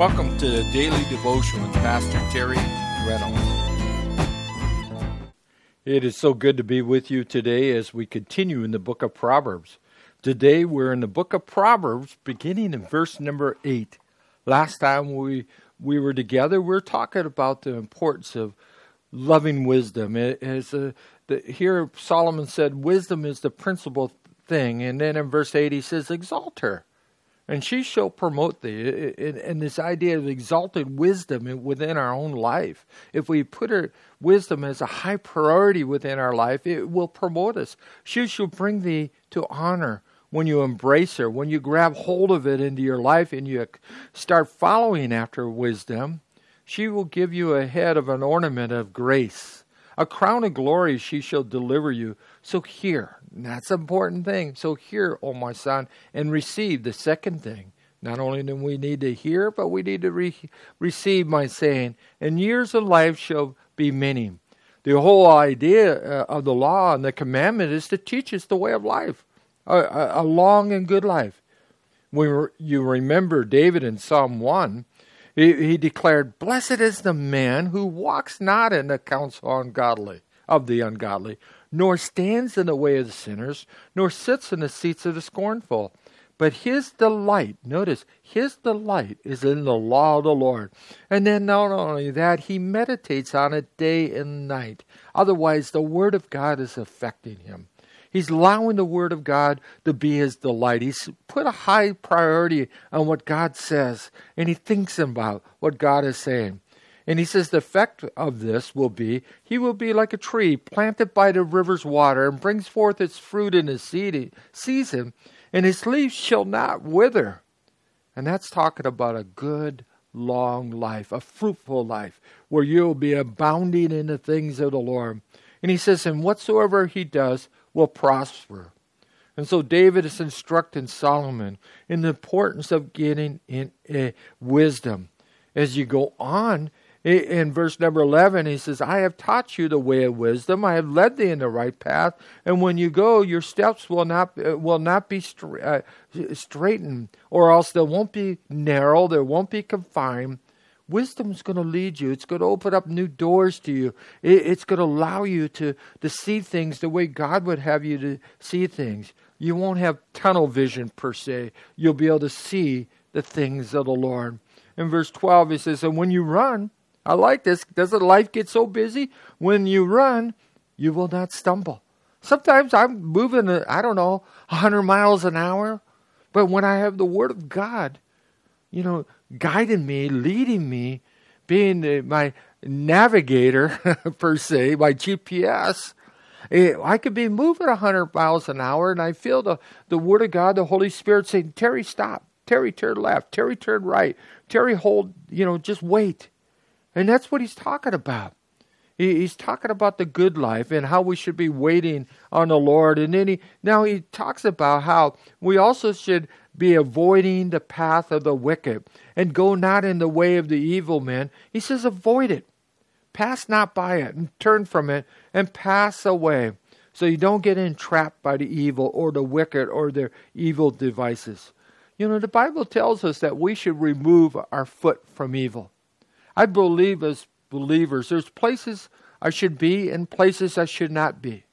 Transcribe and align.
Welcome 0.00 0.38
to 0.38 0.48
the 0.48 0.64
Daily 0.72 1.04
Devotion 1.10 1.60
with 1.60 1.74
Pastor 1.74 2.18
Terry 2.32 2.56
Reynolds. 3.06 3.38
It 5.84 6.04
is 6.04 6.16
so 6.16 6.32
good 6.32 6.56
to 6.56 6.64
be 6.64 6.80
with 6.80 7.10
you 7.10 7.22
today 7.22 7.76
as 7.76 7.92
we 7.92 8.06
continue 8.06 8.64
in 8.64 8.70
the 8.70 8.78
book 8.78 9.02
of 9.02 9.12
Proverbs. 9.12 9.76
Today 10.22 10.64
we're 10.64 10.94
in 10.94 11.00
the 11.00 11.06
book 11.06 11.34
of 11.34 11.44
Proverbs, 11.44 12.16
beginning 12.24 12.72
in 12.72 12.86
verse 12.86 13.20
number 13.20 13.58
8. 13.62 13.98
Last 14.46 14.78
time 14.78 15.14
we, 15.14 15.44
we 15.78 16.00
were 16.00 16.14
together, 16.14 16.62
we 16.62 16.68
were 16.68 16.80
talking 16.80 17.26
about 17.26 17.60
the 17.60 17.74
importance 17.74 18.34
of 18.34 18.54
loving 19.12 19.64
wisdom. 19.64 20.16
Is 20.16 20.72
a, 20.72 20.94
the, 21.26 21.40
here 21.40 21.90
Solomon 21.94 22.46
said, 22.46 22.82
Wisdom 22.82 23.26
is 23.26 23.40
the 23.40 23.50
principal 23.50 24.12
thing. 24.46 24.82
And 24.82 24.98
then 24.98 25.18
in 25.18 25.28
verse 25.28 25.54
8, 25.54 25.72
he 25.72 25.82
says, 25.82 26.10
Exalt 26.10 26.60
her 26.60 26.86
and 27.50 27.64
she 27.64 27.82
shall 27.82 28.10
promote 28.10 28.62
thee. 28.62 29.12
And 29.18 29.60
this 29.60 29.80
idea 29.80 30.16
of 30.16 30.28
exalted 30.28 30.98
wisdom 30.98 31.64
within 31.64 31.96
our 31.96 32.14
own 32.14 32.30
life, 32.30 32.86
if 33.12 33.28
we 33.28 33.42
put 33.42 33.70
her 33.70 33.92
wisdom 34.20 34.62
as 34.62 34.80
a 34.80 34.86
high 34.86 35.16
priority 35.16 35.82
within 35.82 36.20
our 36.20 36.32
life, 36.32 36.64
it 36.64 36.88
will 36.88 37.08
promote 37.08 37.56
us. 37.56 37.76
She 38.04 38.28
shall 38.28 38.46
bring 38.46 38.82
thee 38.82 39.10
to 39.30 39.46
honor 39.50 40.04
when 40.30 40.46
you 40.46 40.62
embrace 40.62 41.16
her, 41.16 41.28
when 41.28 41.50
you 41.50 41.58
grab 41.58 41.96
hold 41.96 42.30
of 42.30 42.46
it 42.46 42.60
into 42.60 42.82
your 42.82 43.00
life 43.00 43.32
and 43.32 43.48
you 43.48 43.66
start 44.12 44.48
following 44.48 45.12
after 45.12 45.50
wisdom. 45.50 46.20
She 46.64 46.86
will 46.86 47.04
give 47.04 47.34
you 47.34 47.54
a 47.54 47.66
head 47.66 47.96
of 47.96 48.08
an 48.08 48.22
ornament 48.22 48.72
of 48.72 48.92
grace. 48.92 49.64
A 49.98 50.06
crown 50.06 50.44
of 50.44 50.54
glory 50.54 50.98
she 50.98 51.20
shall 51.20 51.42
deliver 51.42 51.92
you. 51.92 52.16
So 52.42 52.60
hear, 52.60 53.18
that's 53.32 53.70
an 53.70 53.80
important 53.80 54.24
thing. 54.24 54.54
So 54.54 54.74
hear, 54.74 55.18
O 55.22 55.34
my 55.34 55.52
son, 55.52 55.88
and 56.14 56.32
receive 56.32 56.82
the 56.82 56.92
second 56.92 57.42
thing. 57.42 57.72
Not 58.02 58.18
only 58.18 58.42
do 58.42 58.56
we 58.56 58.78
need 58.78 59.00
to 59.02 59.12
hear, 59.12 59.50
but 59.50 59.68
we 59.68 59.82
need 59.82 60.02
to 60.02 60.10
re- 60.10 60.50
receive 60.78 61.26
my 61.26 61.46
saying. 61.46 61.96
And 62.20 62.40
years 62.40 62.74
of 62.74 62.84
life 62.84 63.18
shall 63.18 63.56
be 63.76 63.90
many. 63.90 64.32
The 64.84 64.98
whole 65.00 65.26
idea 65.26 66.22
uh, 66.22 66.24
of 66.28 66.44
the 66.44 66.54
law 66.54 66.94
and 66.94 67.04
the 67.04 67.12
commandment 67.12 67.72
is 67.72 67.88
to 67.88 67.98
teach 67.98 68.32
us 68.32 68.46
the 68.46 68.56
way 68.56 68.72
of 68.72 68.84
life, 68.84 69.26
a, 69.66 69.76
a, 69.76 70.22
a 70.22 70.24
long 70.24 70.72
and 70.72 70.88
good 70.88 71.04
life. 71.04 71.42
When 72.10 72.48
you 72.58 72.82
remember 72.82 73.44
David 73.44 73.84
in 73.84 73.98
Psalm 73.98 74.40
1, 74.40 74.86
he, 75.40 75.52
he 75.54 75.76
declared, 75.76 76.38
Blessed 76.38 76.80
is 76.80 77.00
the 77.00 77.14
man 77.14 77.66
who 77.66 77.84
walks 77.86 78.40
not 78.40 78.72
in 78.72 78.88
the 78.88 78.98
counsel 78.98 79.60
ungodly, 79.60 80.20
of 80.48 80.66
the 80.66 80.80
ungodly, 80.80 81.38
nor 81.70 81.96
stands 81.96 82.58
in 82.58 82.66
the 82.66 82.76
way 82.76 82.98
of 82.98 83.06
the 83.06 83.12
sinners, 83.12 83.66
nor 83.94 84.10
sits 84.10 84.52
in 84.52 84.60
the 84.60 84.68
seats 84.68 85.06
of 85.06 85.14
the 85.14 85.22
scornful. 85.22 85.94
But 86.36 86.54
his 86.54 86.92
delight, 86.92 87.58
notice, 87.62 88.06
his 88.22 88.56
delight 88.56 89.18
is 89.24 89.44
in 89.44 89.64
the 89.64 89.74
law 89.74 90.18
of 90.18 90.24
the 90.24 90.34
Lord. 90.34 90.72
And 91.10 91.26
then 91.26 91.44
not 91.44 91.70
only 91.70 92.10
that, 92.10 92.40
he 92.40 92.58
meditates 92.58 93.34
on 93.34 93.52
it 93.52 93.76
day 93.76 94.10
and 94.14 94.48
night. 94.48 94.82
Otherwise, 95.14 95.70
the 95.70 95.82
Word 95.82 96.14
of 96.14 96.30
God 96.30 96.58
is 96.58 96.78
affecting 96.78 97.40
him. 97.40 97.68
He's 98.10 98.28
allowing 98.28 98.76
the 98.76 98.84
Word 98.84 99.12
of 99.12 99.24
God 99.24 99.60
to 99.84 99.92
be 99.92 100.16
his 100.16 100.36
delight. 100.36 100.82
He's 100.82 101.08
put 101.28 101.46
a 101.46 101.52
high 101.52 101.92
priority 101.92 102.68
on 102.92 103.06
what 103.06 103.24
God 103.24 103.56
says, 103.56 104.10
and 104.36 104.48
he 104.48 104.54
thinks 104.54 104.98
about 104.98 105.44
what 105.60 105.78
God 105.78 106.04
is 106.04 106.16
saying. 106.16 106.60
And 107.06 107.18
he 107.18 107.24
says 107.24 107.50
the 107.50 107.58
effect 107.58 108.04
of 108.16 108.40
this 108.40 108.74
will 108.74 108.90
be 108.90 109.22
he 109.42 109.58
will 109.58 109.72
be 109.72 109.92
like 109.92 110.12
a 110.12 110.16
tree 110.16 110.56
planted 110.56 111.14
by 111.14 111.32
the 111.32 111.42
river's 111.42 111.84
water 111.84 112.28
and 112.28 112.40
brings 112.40 112.68
forth 112.68 113.00
its 113.00 113.18
fruit 113.18 113.54
in 113.54 113.68
its 113.68 113.84
season, 114.52 115.12
and 115.52 115.64
his 115.64 115.86
leaves 115.86 116.14
shall 116.14 116.44
not 116.44 116.82
wither. 116.82 117.42
And 118.14 118.26
that's 118.26 118.50
talking 118.50 118.86
about 118.86 119.16
a 119.16 119.24
good, 119.24 119.84
long 120.12 120.70
life, 120.70 121.12
a 121.12 121.20
fruitful 121.20 121.86
life, 121.86 122.20
where 122.48 122.64
you'll 122.64 122.94
be 122.94 123.12
abounding 123.12 123.92
in 123.92 124.06
the 124.08 124.18
things 124.18 124.60
of 124.60 124.72
the 124.72 124.78
Lord. 124.78 125.20
And 125.62 125.70
he 125.70 125.76
says, 125.76 126.06
and 126.06 126.22
whatsoever 126.22 126.86
he 126.86 127.04
does 127.04 127.48
will 127.74 127.86
prosper. 127.86 128.72
And 129.36 129.48
so 129.48 129.62
David 129.62 130.04
is 130.04 130.20
instructing 130.20 130.86
Solomon 130.86 131.58
in 131.88 132.02
the 132.02 132.08
importance 132.08 132.70
of 132.72 132.92
getting 132.92 133.40
in 133.48 133.72
uh, 133.92 134.10
wisdom. 134.40 135.08
As 135.54 135.76
you 135.76 135.86
go 135.86 136.12
on, 136.18 136.70
in 137.02 137.50
verse 137.50 137.80
number 137.80 138.02
11 138.02 138.44
he 138.44 138.58
says 138.58 138.80
i 138.80 138.98
have 138.98 139.16
taught 139.16 139.56
you 139.56 139.68
the 139.68 139.78
way 139.78 140.04
of 140.04 140.18
wisdom 140.18 140.64
i 140.64 140.74
have 140.74 140.88
led 140.88 141.16
thee 141.16 141.30
in 141.30 141.38
the 141.38 141.48
right 141.48 141.78
path 141.78 142.12
and 142.44 142.60
when 142.60 142.76
you 142.76 142.90
go 142.90 143.22
your 143.22 143.40
steps 143.40 143.88
will 143.88 144.04
not 144.04 144.32
uh, 144.44 144.58
will 144.58 144.78
not 144.78 145.08
be 145.08 145.18
stra- 145.18 145.82
uh, 146.14 146.34
straightened 146.34 147.08
or 147.30 147.50
else 147.50 147.72
they 147.72 147.80
won't 147.80 148.12
be 148.12 148.36
narrow 148.50 149.08
they 149.08 149.18
won't 149.18 149.48
be 149.48 149.62
confined 149.62 150.38
wisdom 150.90 151.30
is 151.30 151.42
going 151.42 151.56
to 151.56 151.62
lead 151.62 152.00
you 152.00 152.10
it's 152.10 152.24
going 152.24 152.40
to 152.40 152.46
open 152.46 152.74
up 152.74 152.86
new 152.86 153.08
doors 153.08 153.58
to 153.58 153.72
you 153.72 153.94
it, 154.22 154.46
it's 154.46 154.64
going 154.64 154.78
to 154.78 154.84
allow 154.84 155.22
you 155.22 155.48
to 155.48 155.74
to 156.00 156.08
see 156.08 156.40
things 156.40 156.80
the 156.80 156.88
way 156.88 157.06
god 157.06 157.44
would 157.44 157.58
have 157.58 157.84
you 157.84 157.98
to 157.98 158.18
see 158.38 158.66
things 158.66 159.12
you 159.38 159.54
won't 159.54 159.78
have 159.78 159.98
tunnel 160.12 160.46
vision 160.46 160.88
per 160.90 161.12
se 161.12 161.50
you'll 161.76 161.94
be 161.94 162.06
able 162.06 162.18
to 162.18 162.28
see 162.28 162.86
the 163.12 163.22
things 163.22 163.74
of 163.74 163.86
the 163.86 163.92
lord 163.92 164.38
in 164.76 164.88
verse 164.88 165.10
12 165.10 165.50
he 165.50 165.58
says 165.58 165.82
and 165.82 165.96
when 165.96 166.10
you 166.10 166.22
run 166.22 166.70
I 167.04 167.14
like 167.14 167.44
this. 167.44 167.64
Doesn't 167.74 168.02
life 168.02 168.32
get 168.32 168.48
so 168.48 168.66
busy? 168.66 169.10
When 169.38 169.66
you 169.66 169.84
run, 169.84 170.34
you 170.76 170.92
will 170.92 171.08
not 171.08 171.32
stumble. 171.32 171.82
Sometimes 172.20 172.74
I'm 172.74 173.02
moving, 173.02 173.48
uh, 173.48 173.64
I 173.66 173.80
don't 173.80 173.96
know, 173.96 174.22
100 174.48 174.82
miles 174.82 175.24
an 175.24 175.36
hour. 175.36 175.80
But 176.32 176.46
when 176.46 176.64
I 176.64 176.76
have 176.76 176.98
the 176.98 177.06
Word 177.06 177.30
of 177.30 177.48
God, 177.48 177.98
you 178.70 178.82
know, 178.82 179.06
guiding 179.38 179.86
me, 179.86 180.08
leading 180.08 180.68
me, 180.68 181.02
being 181.46 182.06
my 182.06 182.32
navigator, 182.62 183.68
per 184.18 184.36
se, 184.36 184.76
my 184.76 184.92
GPS, 184.92 185.94
eh, 186.50 186.74
I 186.82 186.98
could 186.98 187.14
be 187.14 187.28
moving 187.28 187.66
100 187.66 188.14
miles 188.14 188.48
an 188.48 188.60
hour 188.60 188.92
and 188.92 189.00
I 189.00 189.12
feel 189.12 189.42
the, 189.42 189.58
the 189.88 189.98
Word 189.98 190.22
of 190.22 190.30
God, 190.30 190.56
the 190.56 190.66
Holy 190.66 190.90
Spirit 190.90 191.26
saying, 191.26 191.54
Terry, 191.56 191.82
stop. 191.82 192.24
Terry, 192.46 192.72
turn 192.72 192.96
left. 192.96 193.30
Terry, 193.32 193.54
turn 193.54 193.84
right. 193.84 194.16
Terry, 194.48 194.74
hold, 194.74 195.14
you 195.28 195.44
know, 195.44 195.56
just 195.56 195.82
wait. 195.82 196.28
And 196.94 197.08
that's 197.08 197.30
what 197.30 197.40
he's 197.40 197.54
talking 197.54 197.94
about. 197.94 198.34
He's 199.00 199.36
talking 199.36 199.70
about 199.70 199.98
the 199.98 200.04
good 200.04 200.36
life 200.36 200.70
and 200.70 200.86
how 200.86 201.00
we 201.00 201.16
should 201.16 201.36
be 201.36 201.48
waiting 201.48 202.06
on 202.30 202.48
the 202.48 202.58
Lord. 202.58 202.98
And 202.98 203.14
then 203.14 203.28
he 203.28 203.40
now 203.62 203.84
he 203.84 204.00
talks 204.12 204.44
about 204.44 204.82
how 204.82 205.16
we 205.40 205.56
also 205.56 205.92
should 205.92 206.28
be 206.56 206.74
avoiding 206.74 207.50
the 207.50 207.60
path 207.60 208.10
of 208.12 208.24
the 208.24 208.34
wicked 208.34 208.84
and 209.16 209.32
go 209.32 209.54
not 209.54 209.84
in 209.84 209.98
the 209.98 210.08
way 210.08 210.36
of 210.36 210.48
the 210.48 210.58
evil 210.58 211.00
man. 211.00 211.30
He 211.50 211.60
says, 211.60 211.84
avoid 211.84 212.30
it. 212.30 212.46
Pass 213.12 213.48
not 213.48 213.74
by 213.74 213.96
it 213.96 214.14
and 214.14 214.28
turn 214.38 214.64
from 214.64 214.90
it 214.90 215.06
and 215.32 215.52
pass 215.52 216.04
away. 216.04 216.52
So 216.92 217.06
you 217.06 217.16
don't 217.16 217.42
get 217.42 217.58
entrapped 217.58 218.22
by 218.22 218.36
the 218.36 218.46
evil 218.46 218.90
or 218.92 219.12
the 219.12 219.22
wicked 219.22 219.68
or 219.68 219.90
their 219.90 220.10
evil 220.34 220.70
devices. 220.70 221.52
You 221.96 222.08
know, 222.08 222.18
the 222.18 222.28
Bible 222.28 222.64
tells 222.64 223.04
us 223.04 223.18
that 223.20 223.38
we 223.38 223.54
should 223.54 223.80
remove 223.80 224.36
our 224.52 224.66
foot 224.66 225.02
from 225.14 225.34
evil. 225.34 225.70
I 226.36 226.46
believe 226.46 227.02
as 227.02 227.26
believers, 227.50 228.08
there's 228.08 228.30
places 228.30 228.88
I 229.20 229.30
should 229.30 229.58
be 229.58 229.90
and 229.90 230.08
places 230.08 230.56
I 230.56 230.64
should 230.64 230.90
not 230.90 231.20
be. 231.20 231.44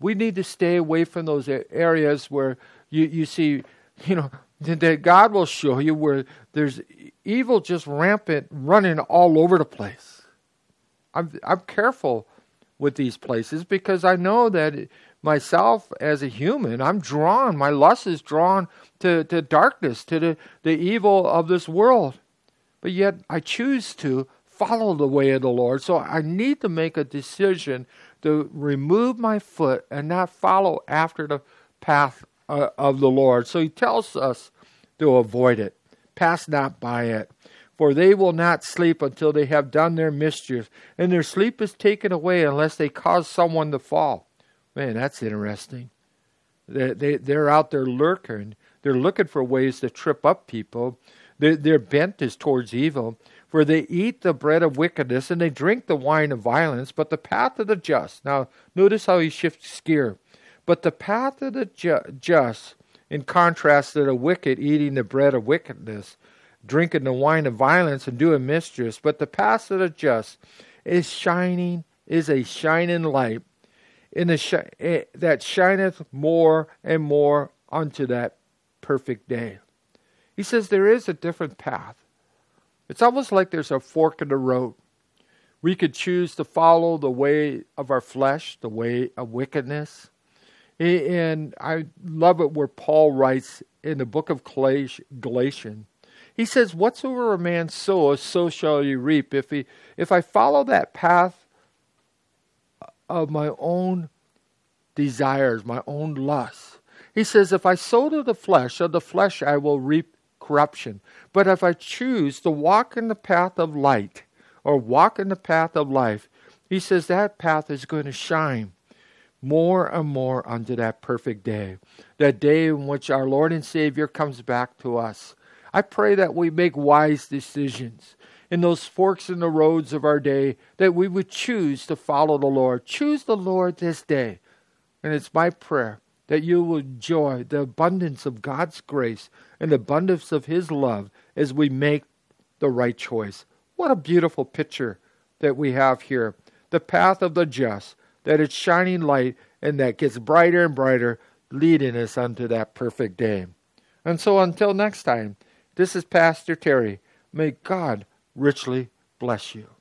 We 0.00 0.14
need 0.14 0.34
to 0.36 0.44
stay 0.44 0.76
away 0.76 1.04
from 1.04 1.26
those 1.26 1.48
areas 1.48 2.30
where 2.30 2.56
you, 2.90 3.04
you 3.04 3.26
see, 3.26 3.62
you 4.06 4.14
know, 4.16 4.30
that 4.60 5.02
God 5.02 5.32
will 5.32 5.46
show 5.46 5.78
you 5.78 5.94
where 5.94 6.24
there's 6.52 6.80
evil 7.24 7.60
just 7.60 7.86
rampant, 7.86 8.46
running 8.50 8.98
all 9.00 9.38
over 9.38 9.58
the 9.58 9.64
place. 9.64 10.22
I'm, 11.12 11.38
I'm 11.44 11.60
careful 11.60 12.26
with 12.78 12.94
these 12.94 13.16
places 13.16 13.64
because 13.64 14.04
I 14.04 14.16
know 14.16 14.48
that 14.50 14.88
myself 15.22 15.92
as 16.00 16.22
a 16.22 16.28
human, 16.28 16.80
I'm 16.80 17.00
drawn, 17.00 17.56
my 17.56 17.70
lust 17.70 18.06
is 18.06 18.22
drawn 18.22 18.68
to, 19.00 19.24
to 19.24 19.42
darkness, 19.42 20.04
to 20.06 20.20
the, 20.20 20.36
the 20.62 20.76
evil 20.76 21.26
of 21.26 21.48
this 21.48 21.68
world 21.68 22.18
but 22.86 22.92
yet 22.92 23.16
I 23.28 23.40
choose 23.40 23.96
to 23.96 24.28
follow 24.56 24.94
the 24.94 25.06
way 25.08 25.30
of 25.30 25.42
the 25.42 25.48
Lord. 25.48 25.82
So 25.82 25.98
I 25.98 26.22
need 26.22 26.60
to 26.62 26.68
make 26.68 26.96
a 26.96 27.04
decision 27.04 27.86
to 28.22 28.50
remove 28.52 29.18
my 29.18 29.38
foot 29.38 29.84
and 29.90 30.08
not 30.08 30.30
follow 30.30 30.80
after 30.88 31.26
the 31.26 31.40
path 31.80 32.24
uh, 32.48 32.70
of 32.78 33.00
the 33.00 33.10
Lord. 33.10 33.46
So 33.46 33.60
he 33.60 33.68
tells 33.68 34.16
us 34.16 34.50
to 34.98 35.16
avoid 35.16 35.58
it. 35.58 35.76
Pass 36.14 36.48
not 36.48 36.80
by 36.80 37.04
it. 37.04 37.30
For 37.76 37.92
they 37.92 38.14
will 38.14 38.32
not 38.32 38.64
sleep 38.64 39.02
until 39.02 39.32
they 39.32 39.44
have 39.46 39.70
done 39.70 39.96
their 39.96 40.10
mischief, 40.10 40.70
and 40.96 41.12
their 41.12 41.22
sleep 41.22 41.60
is 41.60 41.74
taken 41.74 42.10
away 42.10 42.42
unless 42.42 42.76
they 42.76 42.88
cause 42.88 43.28
someone 43.28 43.70
to 43.72 43.78
fall. 43.78 44.30
Man, 44.74 44.94
that's 44.94 45.22
interesting. 45.22 45.90
They, 46.66 46.94
they, 46.94 47.16
they're 47.16 47.50
out 47.50 47.70
there 47.70 47.84
lurking. 47.84 48.54
They're 48.80 48.94
looking 48.96 49.26
for 49.26 49.44
ways 49.44 49.80
to 49.80 49.90
trip 49.90 50.24
up 50.24 50.46
people. 50.46 50.98
Their, 51.38 51.54
their 51.54 51.78
bent 51.78 52.22
is 52.22 52.34
towards 52.34 52.72
evil, 52.72 53.18
for 53.48 53.64
they 53.64 53.80
eat 53.80 54.22
the 54.22 54.34
bread 54.34 54.62
of 54.62 54.76
wickedness 54.76 55.30
and 55.30 55.40
they 55.40 55.50
drink 55.50 55.86
the 55.86 55.96
wine 55.96 56.32
of 56.32 56.40
violence, 56.40 56.92
but 56.92 57.10
the 57.10 57.18
path 57.18 57.58
of 57.58 57.66
the 57.66 57.76
just. 57.76 58.24
Now, 58.24 58.48
notice 58.74 59.06
how 59.06 59.18
he 59.18 59.30
shifts 59.30 59.80
gear. 59.80 60.18
But 60.66 60.82
the 60.82 60.92
path 60.92 61.40
of 61.42 61.52
the 61.52 61.66
ju- 61.66 62.00
just, 62.20 62.74
in 63.08 63.22
contrast 63.22 63.92
to 63.92 64.04
the 64.04 64.14
wicked 64.14 64.58
eating 64.58 64.94
the 64.94 65.04
bread 65.04 65.34
of 65.34 65.46
wickedness, 65.46 66.16
drinking 66.66 67.04
the 67.04 67.12
wine 67.12 67.46
of 67.46 67.54
violence 67.54 68.08
and 68.08 68.18
doing 68.18 68.44
mischief, 68.44 69.00
but 69.00 69.18
the 69.18 69.26
path 69.26 69.70
of 69.70 69.78
the 69.78 69.88
just 69.88 70.38
is 70.84 71.08
shining, 71.08 71.84
is 72.06 72.28
a 72.28 72.42
shining 72.42 73.04
light 73.04 73.42
in 74.12 74.28
the 74.28 74.72
eh, 74.80 75.04
that 75.14 75.42
shineth 75.42 76.02
more 76.10 76.68
and 76.82 77.02
more 77.02 77.52
unto 77.70 78.06
that 78.06 78.36
perfect 78.80 79.28
day. 79.28 79.58
He 80.34 80.42
says 80.42 80.68
there 80.68 80.86
is 80.88 81.08
a 81.08 81.14
different 81.14 81.58
path. 81.58 81.96
It's 82.88 83.02
almost 83.02 83.32
like 83.32 83.50
there's 83.50 83.70
a 83.70 83.80
fork 83.80 84.22
in 84.22 84.28
the 84.28 84.36
road. 84.36 84.74
We 85.62 85.74
could 85.74 85.94
choose 85.94 86.34
to 86.36 86.44
follow 86.44 86.98
the 86.98 87.10
way 87.10 87.62
of 87.76 87.90
our 87.90 88.00
flesh, 88.00 88.58
the 88.60 88.68
way 88.68 89.10
of 89.16 89.30
wickedness. 89.30 90.10
And 90.78 91.54
I 91.60 91.86
love 92.04 92.40
it 92.40 92.52
where 92.52 92.68
Paul 92.68 93.12
writes 93.12 93.62
in 93.82 93.98
the 93.98 94.06
book 94.06 94.30
of 94.30 94.42
Galatians. 94.44 95.86
He 96.34 96.44
says, 96.44 96.74
Whatsoever 96.74 97.32
a 97.32 97.38
man 97.38 97.70
soweth, 97.70 98.20
so 98.20 98.50
shall 98.50 98.84
you 98.84 98.98
reap. 98.98 99.32
If, 99.32 99.50
he, 99.50 99.64
if 99.96 100.12
I 100.12 100.20
follow 100.20 100.64
that 100.64 100.92
path 100.92 101.46
of 103.08 103.30
my 103.30 103.50
own 103.58 104.10
desires, 104.94 105.64
my 105.64 105.82
own 105.86 106.14
lusts, 106.14 106.78
he 107.14 107.24
says, 107.24 107.52
If 107.52 107.64
I 107.64 107.74
sow 107.74 108.10
to 108.10 108.22
the 108.22 108.34
flesh, 108.34 108.80
of 108.80 108.92
the 108.92 109.00
flesh 109.00 109.42
I 109.42 109.56
will 109.56 109.80
reap 109.80 110.15
corruption. 110.46 111.00
But 111.32 111.46
if 111.46 111.62
I 111.62 111.72
choose 111.72 112.40
to 112.40 112.50
walk 112.50 112.96
in 112.96 113.08
the 113.08 113.14
path 113.14 113.58
of 113.58 113.74
light, 113.74 114.22
or 114.66 114.76
walk 114.76 115.20
in 115.20 115.28
the 115.28 115.36
path 115.36 115.76
of 115.76 115.88
life, 115.88 116.28
he 116.68 116.80
says 116.80 117.06
that 117.06 117.38
path 117.38 117.70
is 117.70 117.84
going 117.84 118.04
to 118.04 118.12
shine 118.12 118.72
more 119.40 119.86
and 119.86 120.08
more 120.08 120.46
unto 120.48 120.74
that 120.74 121.00
perfect 121.00 121.44
day, 121.44 121.78
that 122.18 122.40
day 122.40 122.66
in 122.66 122.88
which 122.88 123.08
our 123.08 123.28
Lord 123.28 123.52
and 123.52 123.64
Savior 123.64 124.08
comes 124.08 124.42
back 124.42 124.76
to 124.78 124.96
us. 124.96 125.36
I 125.72 125.82
pray 125.82 126.16
that 126.16 126.34
we 126.34 126.50
make 126.50 126.76
wise 126.76 127.28
decisions 127.28 128.16
in 128.50 128.60
those 128.60 128.86
forks 128.86 129.30
in 129.30 129.38
the 129.38 129.50
roads 129.50 129.92
of 129.92 130.04
our 130.04 130.18
day, 130.18 130.56
that 130.78 130.94
we 130.94 131.06
would 131.06 131.28
choose 131.28 131.86
to 131.86 131.94
follow 131.94 132.36
the 132.38 132.46
Lord. 132.46 132.84
Choose 132.84 133.22
the 133.22 133.36
Lord 133.36 133.76
this 133.76 134.02
day. 134.02 134.40
And 135.02 135.12
it's 135.12 135.32
my 135.32 135.50
prayer 135.50 136.00
that 136.28 136.42
you 136.42 136.62
will 136.62 136.78
enjoy 136.78 137.44
the 137.44 137.60
abundance 137.60 138.26
of 138.26 138.42
God's 138.42 138.80
grace 138.80 139.30
and 139.60 139.70
the 139.70 139.76
abundance 139.76 140.32
of 140.32 140.46
His 140.46 140.70
love 140.70 141.10
as 141.34 141.52
we 141.52 141.68
make 141.68 142.04
the 142.58 142.70
right 142.70 142.96
choice. 142.96 143.44
What 143.76 143.90
a 143.90 143.96
beautiful 143.96 144.44
picture 144.44 144.98
that 145.40 145.56
we 145.56 145.72
have 145.72 146.02
here. 146.02 146.34
The 146.70 146.80
path 146.80 147.22
of 147.22 147.34
the 147.34 147.46
just, 147.46 147.94
that 148.24 148.40
it's 148.40 148.54
shining 148.54 149.02
light 149.02 149.36
and 149.62 149.78
that 149.78 149.98
gets 149.98 150.18
brighter 150.18 150.64
and 150.64 150.74
brighter, 150.74 151.20
leading 151.52 151.96
us 151.96 152.18
unto 152.18 152.48
that 152.48 152.74
perfect 152.74 153.16
day. 153.16 153.46
And 154.04 154.20
so 154.20 154.38
until 154.40 154.74
next 154.74 155.04
time, 155.04 155.36
this 155.76 155.94
is 155.94 156.04
Pastor 156.04 156.56
Terry. 156.56 157.00
May 157.32 157.52
God 157.62 158.06
richly 158.34 158.90
bless 159.18 159.54
you. 159.54 159.75